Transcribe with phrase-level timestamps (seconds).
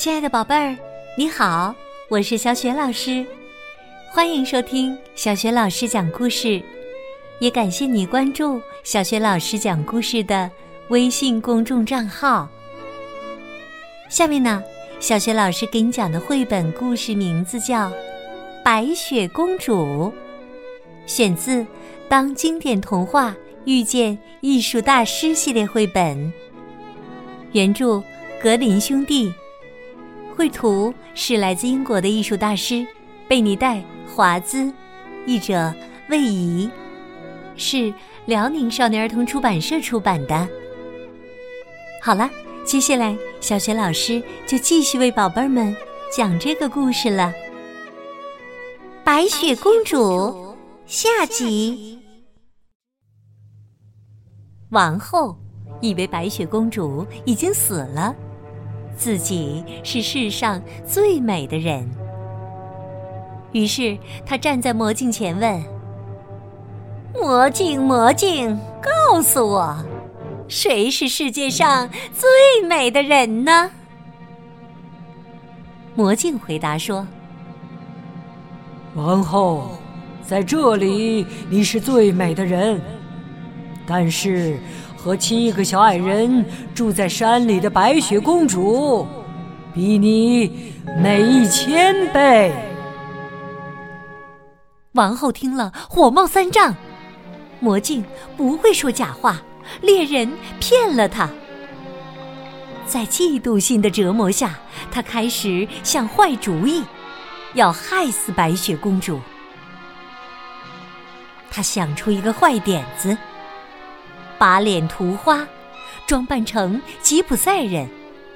[0.00, 0.74] 亲爱的宝贝儿，
[1.14, 1.74] 你好，
[2.08, 3.22] 我是小雪老师，
[4.10, 6.62] 欢迎收听小雪老师讲故事，
[7.38, 10.50] 也感谢你关注小雪老师讲故事的
[10.88, 12.48] 微信公众账号。
[14.08, 14.62] 下面呢，
[15.00, 17.90] 小雪老师给你讲的绘本故事名字叫
[18.64, 19.84] 《白雪公主》，
[21.04, 21.58] 选自
[22.08, 23.36] 《当经典童话
[23.66, 26.32] 遇见艺术大师》系列绘本，
[27.52, 28.02] 原著
[28.42, 29.30] 格林兄弟。
[30.40, 32.86] 绘图是来自英国的艺术大师
[33.28, 33.76] 贝尼戴·
[34.08, 34.72] 华兹，
[35.26, 35.70] 译者
[36.08, 36.66] 魏怡，
[37.56, 37.92] 是
[38.24, 40.48] 辽宁少年儿童出版社出版的。
[42.02, 42.30] 好了，
[42.64, 45.76] 接下来小雪老师就继续为宝贝儿们
[46.10, 47.24] 讲这个故事了，
[49.04, 49.98] 《白雪公主》
[50.86, 52.00] 下集。
[54.70, 55.36] 王后
[55.82, 58.16] 以为白雪公主已经死了。
[58.96, 61.88] 自己是世上最美的人，
[63.52, 63.96] 于是
[64.26, 65.62] 他站在魔镜前问
[67.14, 69.76] ：“魔镜，魔镜，告诉我，
[70.48, 73.70] 谁是世界上最美的人呢？”
[75.96, 77.06] 魔镜回答说
[78.94, 79.70] ：“王后，
[80.22, 82.80] 在这里你是最美的人，
[83.86, 84.58] 但是……”
[85.02, 89.06] 和七个小矮人住在山里的白雪公主，
[89.72, 92.52] 比你美一千倍。
[94.92, 96.76] 王后听了，火冒三丈。
[97.60, 98.04] 魔镜
[98.36, 99.40] 不会说假话，
[99.80, 101.30] 猎人骗了他。
[102.84, 104.58] 在嫉妒心的折磨下，
[104.90, 106.84] 他开始想坏主意，
[107.54, 109.18] 要害死白雪公主。
[111.50, 113.16] 他想出一个坏点子。
[114.40, 115.46] 把脸涂花，
[116.06, 117.86] 装扮成吉普赛人，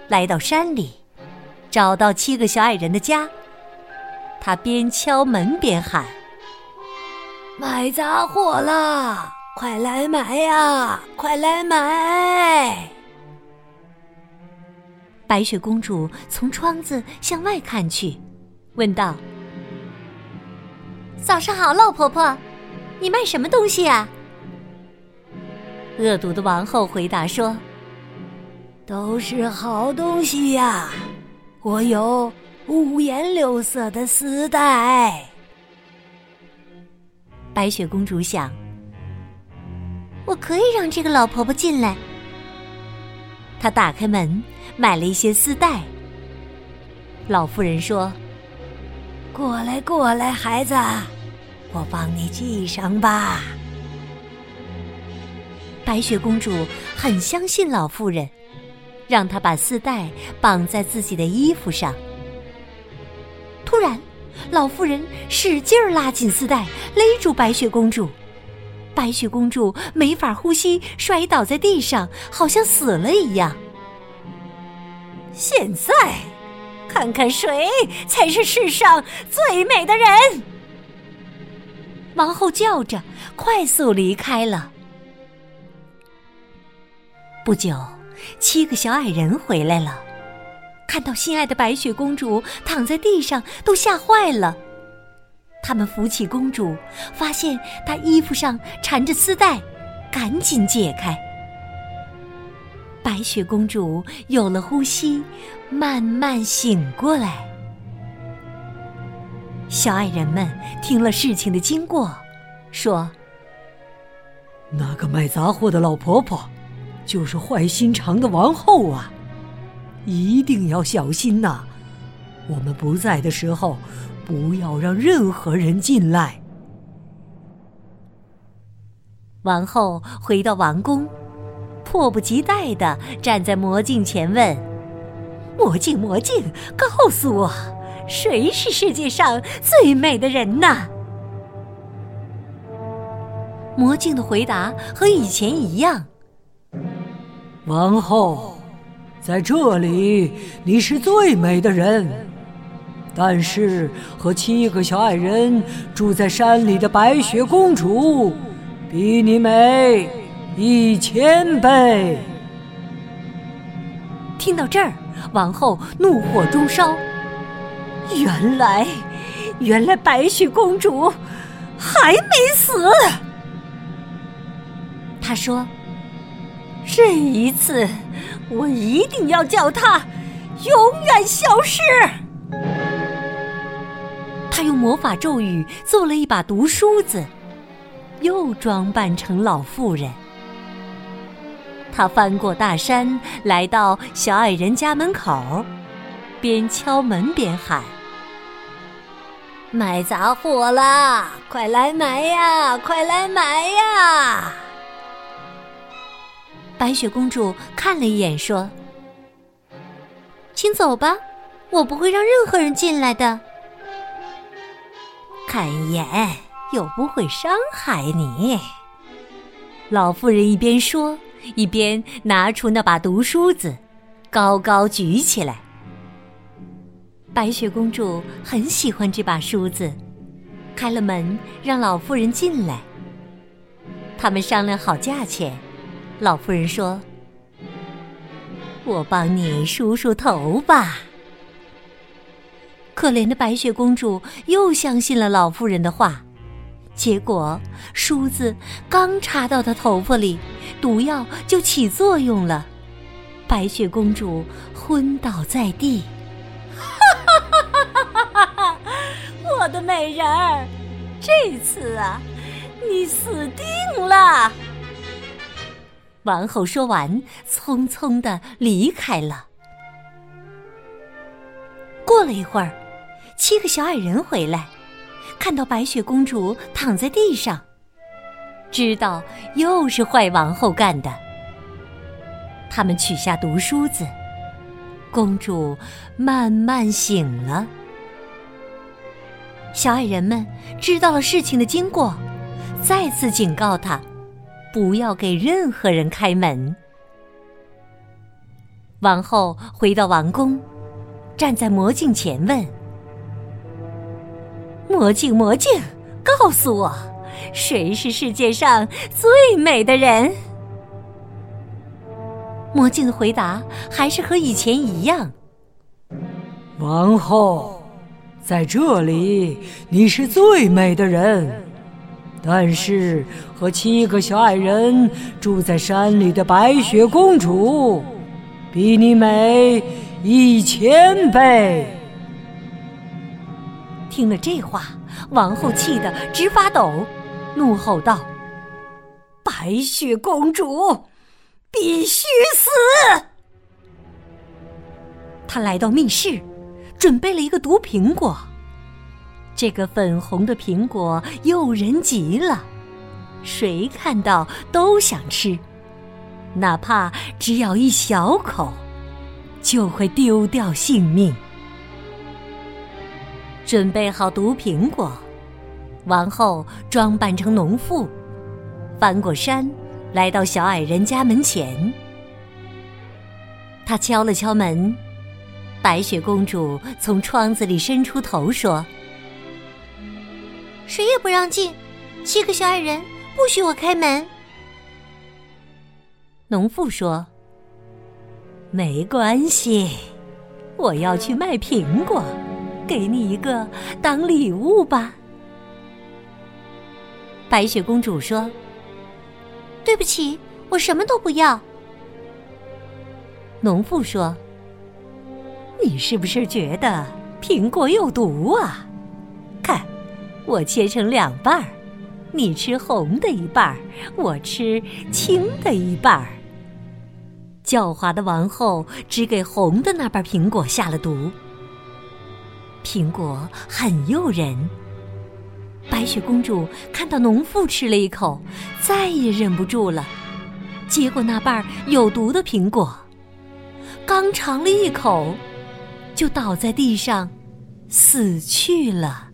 [0.09, 0.93] 来到山里，
[1.71, 3.27] 找到七个小矮人的家。
[4.39, 6.05] 他边敲门边喊
[7.59, 9.33] ：“买杂货啦！
[9.57, 11.01] 快来买呀！
[11.17, 12.91] 快来买！”
[15.27, 18.21] 白雪公主从窗子向外看去，
[18.75, 19.15] 问道
[21.25, 22.37] ：“早上好，老婆婆，
[23.01, 24.07] 你卖什么东西呀？”
[25.99, 27.57] 恶毒的王后回答说
[28.85, 30.91] ：“都是好东西呀，
[31.63, 32.33] 我有
[32.67, 35.25] 五颜六色的丝带。”
[37.55, 38.51] 白雪公主想
[40.27, 41.97] ：“我可以让这个老婆婆进来。”
[43.61, 44.43] 她打开门，
[44.77, 45.81] 买了一些丝带。
[47.29, 48.13] 老妇人说
[49.33, 50.75] ：“过来，过来，孩子，
[51.73, 53.41] 我帮你系上吧。”
[55.85, 56.51] 白雪公主
[56.97, 58.29] 很相信老妇人，
[59.07, 60.09] 让她把丝带
[60.41, 61.95] 绑在自己的衣服上。
[63.65, 63.99] 突然，
[64.51, 66.65] 老妇人使劲拉紧丝带，
[66.95, 68.09] 勒住白雪公主。
[68.95, 73.55] 白雪公主没法呼吸，摔倒在地上，好像死了一样。
[75.33, 75.93] 现在，
[76.89, 77.69] 看看谁
[78.07, 80.09] 才是世上最美的人！
[82.15, 83.03] 王后叫着，
[83.35, 84.71] 快速离开了。
[87.45, 87.77] 不久，
[88.41, 90.01] 七个小矮人回来了，
[90.89, 94.57] 看到心爱的白雪公主躺在地上，都吓坏了。
[95.63, 96.75] 他们扶起公主，
[97.13, 99.61] 发现她衣服上缠着丝带，
[100.11, 101.15] 赶紧解开。
[103.03, 105.23] 白雪公主有了呼吸，
[105.69, 107.47] 慢慢醒过来。
[109.69, 110.51] 小矮人们
[110.83, 112.11] 听了事情的经过，
[112.71, 113.11] 说
[114.73, 116.43] ：“那个卖杂货的老婆婆。”
[117.07, 119.11] 就是坏心肠的王后啊！
[120.07, 121.61] 一定要小心呐！
[122.49, 123.77] 我们不在的时候，
[124.27, 126.41] 不要让任何人进来。
[129.43, 131.07] 王后回到王宫，
[131.85, 134.57] 迫不及待的站在魔镜前问
[135.57, 136.45] ：“魔镜，魔镜，
[136.77, 137.51] 告诉我，
[138.09, 140.89] 谁是世界上最美的人呢？”
[143.77, 146.05] 魔镜的回答和以前一样。
[147.67, 148.59] 王后，
[149.23, 150.33] 在这里
[150.65, 152.07] 你是最美的人，
[153.15, 155.63] 但是和七个小矮人
[155.95, 158.37] 住在山里的白雪公主，
[158.91, 160.11] 比你美
[160.59, 162.19] 一千倍。
[164.39, 164.93] 听到这儿，
[165.33, 166.95] 王后怒火中烧，
[168.15, 168.87] 原来，
[169.59, 171.11] 原来白雪公主
[171.79, 172.91] 还没死。
[175.19, 175.67] 她说。
[176.87, 177.89] 这一次，
[178.49, 180.01] 我一定要叫他
[180.65, 181.81] 永远消失。
[184.51, 187.25] 他用魔法咒语做了一把毒梳子，
[188.21, 190.11] 又装扮成老妇人。
[191.93, 195.65] 他翻过大山，来到小矮人家门口，
[196.41, 197.83] 边敲门边喊
[199.73, 204.53] ：“卖杂货啦，快来买呀，快来买呀！”
[206.85, 208.69] 白雪公主看了一眼，说
[210.53, 211.17] ：“请走吧，
[211.71, 213.41] 我不会让任何人进来的。
[215.49, 216.07] 看一眼
[216.75, 218.61] 又不会伤害你。”
[219.89, 221.19] 老妇人一边说。
[221.57, 223.75] 一边拿出那把毒梳子，
[224.31, 225.59] 高高举起来。
[227.35, 229.93] 白雪公主很喜欢这把梳子，
[230.75, 232.79] 开了门让老妇人进来。
[234.19, 235.55] 他们商量好价钱，
[236.21, 237.01] 老妇人说
[238.85, 240.99] ：“我帮你梳梳头吧。”
[242.95, 246.23] 可怜的白雪公主又相信了老妇人的话。
[246.95, 247.61] 结果，
[247.93, 248.55] 梳子
[248.89, 250.39] 刚插到她头发里，
[250.81, 252.65] 毒药就起作用了，
[253.49, 256.05] 白雪公主昏倒在地。
[256.77, 256.87] 哈
[257.27, 257.67] 哈
[258.07, 258.79] 哈哈哈！
[259.59, 260.65] 我的美人儿，
[261.21, 262.21] 这次啊，
[262.89, 264.53] 你死定了！
[266.25, 269.47] 王后说完，匆匆的离开了。
[272.05, 272.71] 过了一会儿，
[273.37, 274.67] 七个小矮人回来。
[275.39, 277.61] 看到白雪公主躺在地上，
[278.71, 279.23] 知道
[279.57, 281.13] 又是坏王后干的。
[282.71, 284.07] 他们取下毒梳子，
[285.11, 285.77] 公主
[286.17, 287.67] 慢慢醒了。
[289.73, 290.47] 小矮人们
[290.81, 292.15] 知道了事情的经过，
[292.83, 294.01] 再次警告她，
[294.75, 296.75] 不要给任何人开门。
[299.03, 300.59] 王后回到王宫，
[301.37, 302.67] 站在魔镜前问。
[304.89, 305.81] 魔镜，魔镜，
[306.25, 306.93] 告诉我，
[307.53, 310.33] 谁是世界上最美的人？
[312.75, 315.31] 魔镜的回答还是和以前一样。
[316.81, 317.81] 王后，
[318.43, 319.57] 在这里
[319.89, 321.63] 你是最美的人，
[322.47, 323.25] 但是
[323.59, 325.11] 和七个小矮人
[325.41, 328.05] 住在山里的白雪公主，
[328.71, 329.83] 比你美
[330.23, 331.87] 一千倍。
[334.11, 334.83] 听了这话，
[335.31, 336.93] 王后气得直发抖，
[337.57, 338.21] 怒吼道
[339.43, 340.93] ：“白雪公主
[341.71, 342.69] 必须死！”
[345.49, 346.41] 她来到密室，
[346.99, 348.37] 准备了一个毒苹果。
[349.57, 352.63] 这个粉红的苹果诱人极了，
[353.43, 355.59] 谁看到都想吃，
[356.55, 358.73] 哪怕只咬一小口，
[359.63, 361.35] 就会丢掉性命。
[363.65, 365.11] 准备好毒苹果，
[366.07, 368.09] 王后装扮成农妇，
[369.01, 369.69] 翻过山，
[370.13, 371.93] 来到小矮人家门前。
[373.87, 374.95] 她敲了敲门，
[375.81, 378.85] 白雪公主从窗子里伸出头说
[380.87, 381.73] ：“谁也不让进，
[382.25, 383.01] 七个小矮人
[383.37, 384.27] 不许我开门。”
[386.49, 387.27] 农妇说
[388.71, 389.91] ：“没关系，
[390.77, 392.23] 我要去卖苹果。”
[392.87, 393.67] 给你一个
[394.03, 395.15] 当礼物吧，
[397.49, 398.51] 白雪公主说
[399.83, 401.59] ：“对不起，我什么都不要。”
[403.63, 404.37] 农妇说
[405.83, 407.07] ：“你是不是觉得
[407.41, 408.87] 苹果有毒啊？
[410.47, 411.67] 我切成两半儿，
[412.33, 413.77] 你吃红的一半儿，
[414.17, 416.29] 我吃青的一半儿。”
[417.65, 421.31] 狡猾的王后只给红的那半苹果下了毒。
[422.85, 424.57] 苹果很诱人。
[425.91, 428.41] 白雪公主看到农妇吃了一口，
[428.81, 430.07] 再也忍不住了。
[430.89, 432.95] 结果那半有毒的苹果，
[434.07, 435.35] 刚尝了一口，
[436.15, 437.29] 就倒在地上，
[437.89, 439.29] 死去了。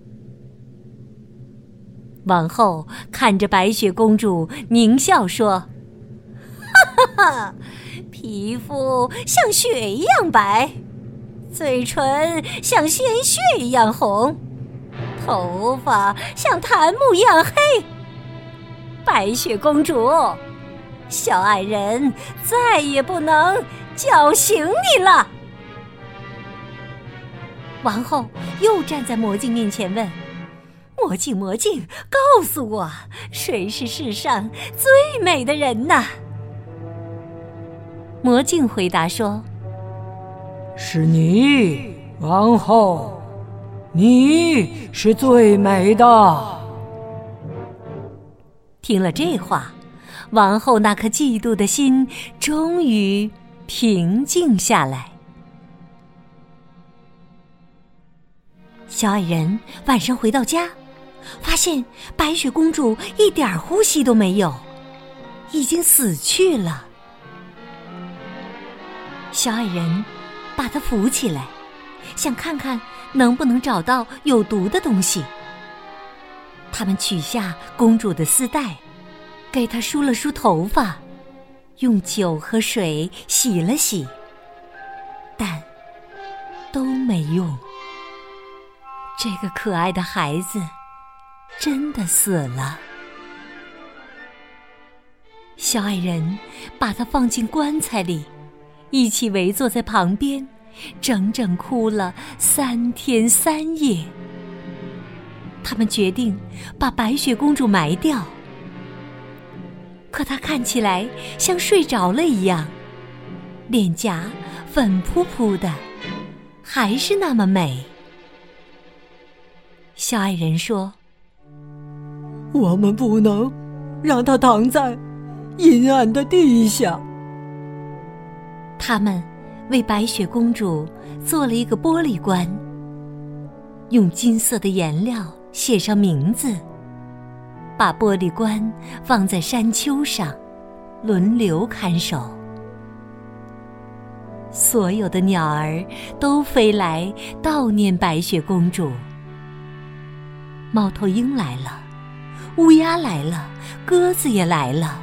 [2.25, 5.65] 王后看着白雪公主，狞笑说
[6.61, 7.55] ：“哈哈哈，
[8.11, 10.71] 皮肤像雪一样白。”
[11.53, 14.37] 嘴唇像鲜血一样红，
[15.27, 17.53] 头发像檀木一样黑。
[19.05, 20.09] 白雪公主，
[21.09, 22.13] 小矮人
[22.45, 23.61] 再也不能
[23.97, 25.27] 叫醒你了。
[27.83, 28.27] 王后
[28.61, 30.09] 又站在魔镜面前问
[31.03, 32.91] ：“魔镜，魔镜，告诉我，
[33.33, 36.05] 谁是世上最美的人呐？”
[38.23, 39.43] 魔镜回答说。
[40.77, 43.21] 是你，王后，
[43.93, 46.61] 你是最美的。
[48.81, 49.73] 听了这话，
[50.31, 53.31] 王后那颗嫉妒的心终于
[53.67, 55.11] 平静下来。
[58.89, 60.69] 小矮人晚上回到家，
[61.43, 61.85] 发现
[62.17, 64.55] 白雪公主一点呼吸都没有，
[65.53, 66.87] 已经死去了。
[69.33, 70.05] 小矮人
[70.57, 71.47] 把她扶起来，
[72.17, 72.81] 想看看
[73.13, 75.25] 能不能找到有毒的东西。
[76.73, 78.77] 他们取下公主的丝带，
[79.53, 80.97] 给她梳了梳头发，
[81.79, 84.07] 用酒和水洗了洗，
[85.37, 85.63] 但
[86.73, 87.57] 都没用。
[89.19, 90.61] 这个可爱的孩子
[91.61, 92.81] 真的死了。
[95.59, 96.39] 小矮人
[96.79, 98.25] 把他放进棺材里，
[98.89, 100.49] 一起围坐在旁边，
[101.03, 104.03] 整整哭了三天三夜。
[105.63, 106.35] 他们决定
[106.79, 108.25] 把白雪公主埋掉，
[110.11, 112.67] 可她看起来像睡着了一样，
[113.69, 114.25] 脸颊
[114.67, 115.71] 粉扑扑的，
[116.63, 117.85] 还是那么美。
[119.95, 120.95] 小矮人说
[122.53, 123.51] ：“我们不能
[124.03, 124.97] 让她躺在
[125.57, 126.99] 阴暗的地下。”
[128.79, 129.23] 他们
[129.71, 130.87] 为白雪公主
[131.25, 132.47] 做了一个玻璃棺，
[133.91, 135.25] 用金色的颜料。
[135.53, 136.55] 写上名字，
[137.77, 140.33] 把玻璃棺放在山丘上，
[141.03, 142.31] 轮流看守。
[144.53, 145.85] 所有的鸟儿
[146.21, 148.93] 都飞来悼念白雪公主。
[150.71, 151.81] 猫头鹰来了，
[152.57, 153.49] 乌鸦来了，
[153.85, 155.01] 鸽子也来了。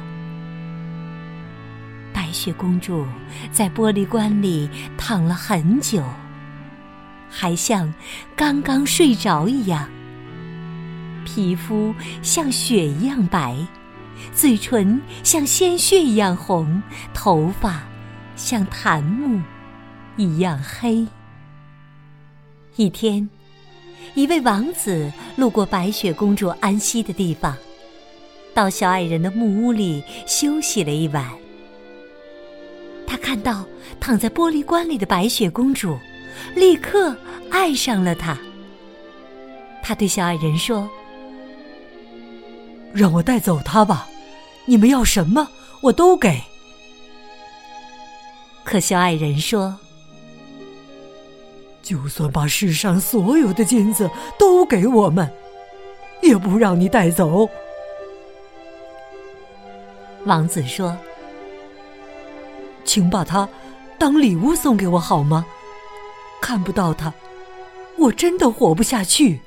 [2.12, 3.06] 白雪公主
[3.50, 6.02] 在玻璃棺里躺了很久，
[7.30, 7.92] 还像
[8.36, 9.88] 刚刚睡着一样。
[11.24, 13.56] 皮肤像雪一样白，
[14.32, 17.82] 嘴唇像鲜血一样红，头发
[18.34, 19.40] 像檀木
[20.16, 21.06] 一样黑。
[22.76, 23.28] 一天，
[24.18, 27.56] 一位王子路过白雪公主安息的地方，
[28.52, 31.24] 到小矮人的木屋里休息了一晚。
[33.06, 33.64] 他看到
[34.00, 35.96] 躺在玻璃棺里的白雪公主，
[36.56, 37.16] 立刻
[37.48, 38.36] 爱上了她。
[39.84, 40.90] 他对小矮人说。
[42.92, 44.08] 让我带走她吧，
[44.64, 45.48] 你们要什么
[45.80, 46.40] 我都给。
[48.64, 49.78] 可小矮人说
[51.88, 55.26] ：“就算把世上所有的金子都给我们，
[56.22, 57.48] 也不让你带走。”
[60.26, 60.94] 王子说
[62.84, 63.48] ：“请把它
[63.96, 65.46] 当礼物送给我好吗？
[66.42, 67.10] 看不到它，
[67.96, 69.40] 我真的活不下去。”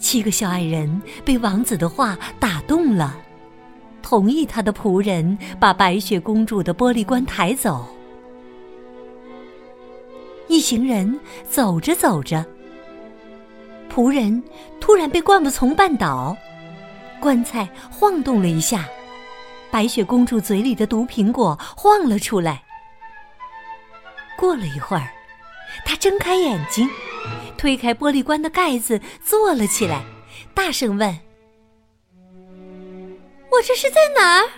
[0.00, 3.16] 七个小矮人被王子的话打动了，
[4.02, 7.86] 同意他的仆人把白雪公主的玻璃棺抬走。
[10.48, 12.44] 一行人走着走着，
[13.92, 14.42] 仆人
[14.80, 16.36] 突然被灌木丛绊倒，
[17.20, 18.88] 棺材晃动了一下，
[19.70, 22.62] 白雪公主嘴里的毒苹果晃了出来。
[24.36, 25.08] 过了一会儿，
[25.84, 26.88] 她睁开眼睛。
[27.56, 30.04] 推开玻璃棺的盖子，坐了起来，
[30.52, 31.18] 大声问
[33.50, 34.48] ：“我这是在哪儿？”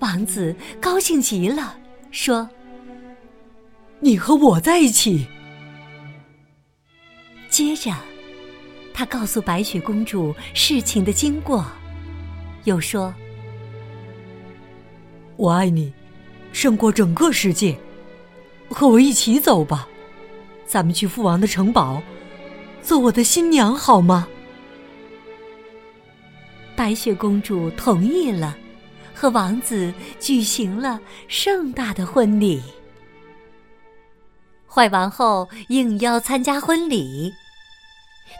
[0.00, 1.78] 王子高兴极了，
[2.10, 2.46] 说
[4.00, 5.26] ：“你和我在一起。”
[7.48, 7.94] 接着，
[8.92, 11.64] 他告诉白雪公主事情的经过，
[12.64, 13.14] 又说
[15.36, 15.92] ：“我爱你，
[16.52, 17.78] 胜过整个世界，
[18.68, 19.86] 和我一起走吧。”
[20.64, 22.00] 咱们去父王的城堡，
[22.80, 24.28] 做我的新娘好吗？
[26.76, 28.56] 白雪公主同意了，
[29.12, 32.62] 和王子举行了盛大的婚礼。
[34.72, 37.34] 坏王后应邀参加婚礼，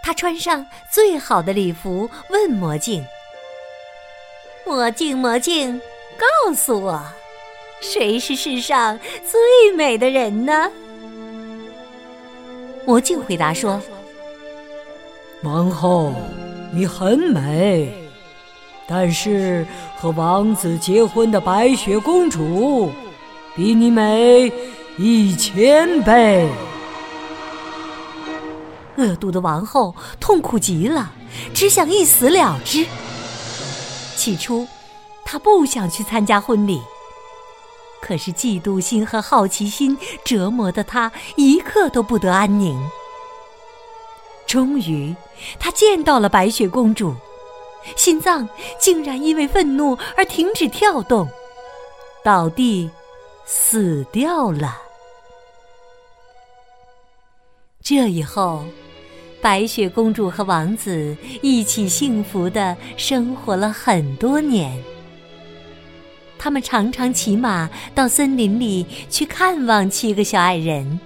[0.03, 3.05] 她穿上最好的礼服，问魔镜
[4.65, 5.81] ：“魔镜，魔镜，
[6.47, 7.03] 告诉我，
[7.81, 8.97] 谁是世上
[9.29, 10.71] 最美的人呢？”
[12.87, 13.81] 魔镜回答说
[15.43, 16.15] ：“王后，
[16.73, 17.93] 你很美，
[18.87, 22.93] 但是和王子结婚的白雪公主
[23.57, 24.53] 比你美
[24.99, 26.47] 一千倍。”
[28.97, 31.13] 恶毒的王后痛苦极了，
[31.55, 32.85] 只想一死了之。
[34.17, 34.67] 起初，
[35.25, 36.83] 她不想去参加婚礼，
[38.03, 42.79] 可是嫉妒心和好奇心折磨的她一刻都不得安宁。
[44.47, 45.17] 终于，
[45.59, 47.15] 她见到了白雪公主，
[47.97, 48.47] 心脏
[48.79, 51.27] 竟然因为愤怒而停止跳动，
[52.23, 52.91] 倒地
[53.53, 54.79] 死掉了。
[57.83, 58.65] 这以后，
[59.43, 64.81] 白雪公主和王子一起幸福的生活了很多年。
[66.39, 71.01] 他们常常骑马到森林里去看望七个小矮人，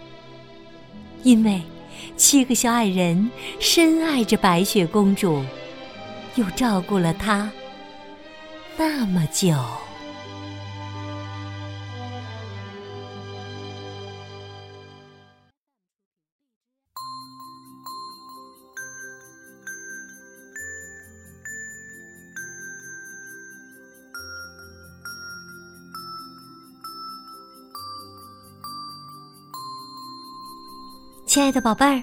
[1.22, 1.62] 因为。
[2.16, 5.42] 七个小矮人深爱着白雪公主，
[6.36, 7.50] 又照顾了她
[8.76, 9.56] 那么久。
[31.34, 32.00] 亲爱的宝贝儿，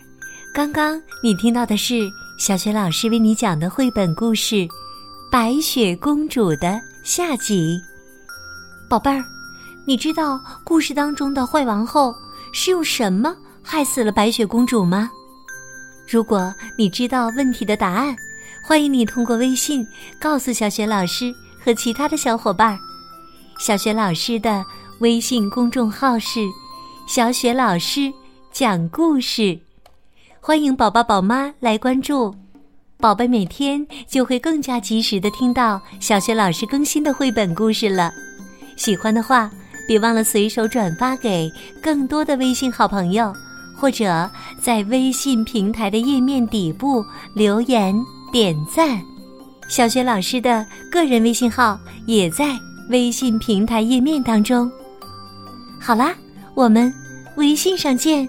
[0.53, 4.55] 刚刚你听到的是小雪老师为你讲的绘本故事
[5.31, 7.81] 《白雪公主》的下集。
[8.89, 9.23] 宝贝儿，
[9.85, 12.13] 你知道故事当中的坏王后
[12.51, 13.33] 是用什么
[13.63, 15.09] 害死了白雪公主吗？
[16.05, 18.13] 如果你知道问题的答案，
[18.61, 19.87] 欢迎你通过微信
[20.19, 21.33] 告诉小雪老师
[21.63, 22.77] 和其他的小伙伴。
[23.59, 24.61] 小雪老师的
[24.99, 26.41] 微信公众号是
[27.07, 28.11] “小雪老师”。
[28.51, 29.57] 讲故事，
[30.41, 32.35] 欢迎宝宝宝妈来关注，
[32.97, 38.11] 宝贝每天就会更加及时的听到小学老师更新的绘本故事了。
[38.75, 39.49] 喜欢的话，
[39.87, 41.49] 别忘了随手转发给
[41.81, 43.33] 更多的微信好朋友，
[43.73, 44.29] 或者
[44.61, 47.95] 在微信平台的页面底部留言
[48.33, 49.01] 点赞。
[49.69, 52.53] 小学老师的个人微信号也在
[52.89, 54.69] 微信平台页面当中。
[55.79, 56.13] 好啦，
[56.53, 56.93] 我们
[57.37, 58.27] 微信上见。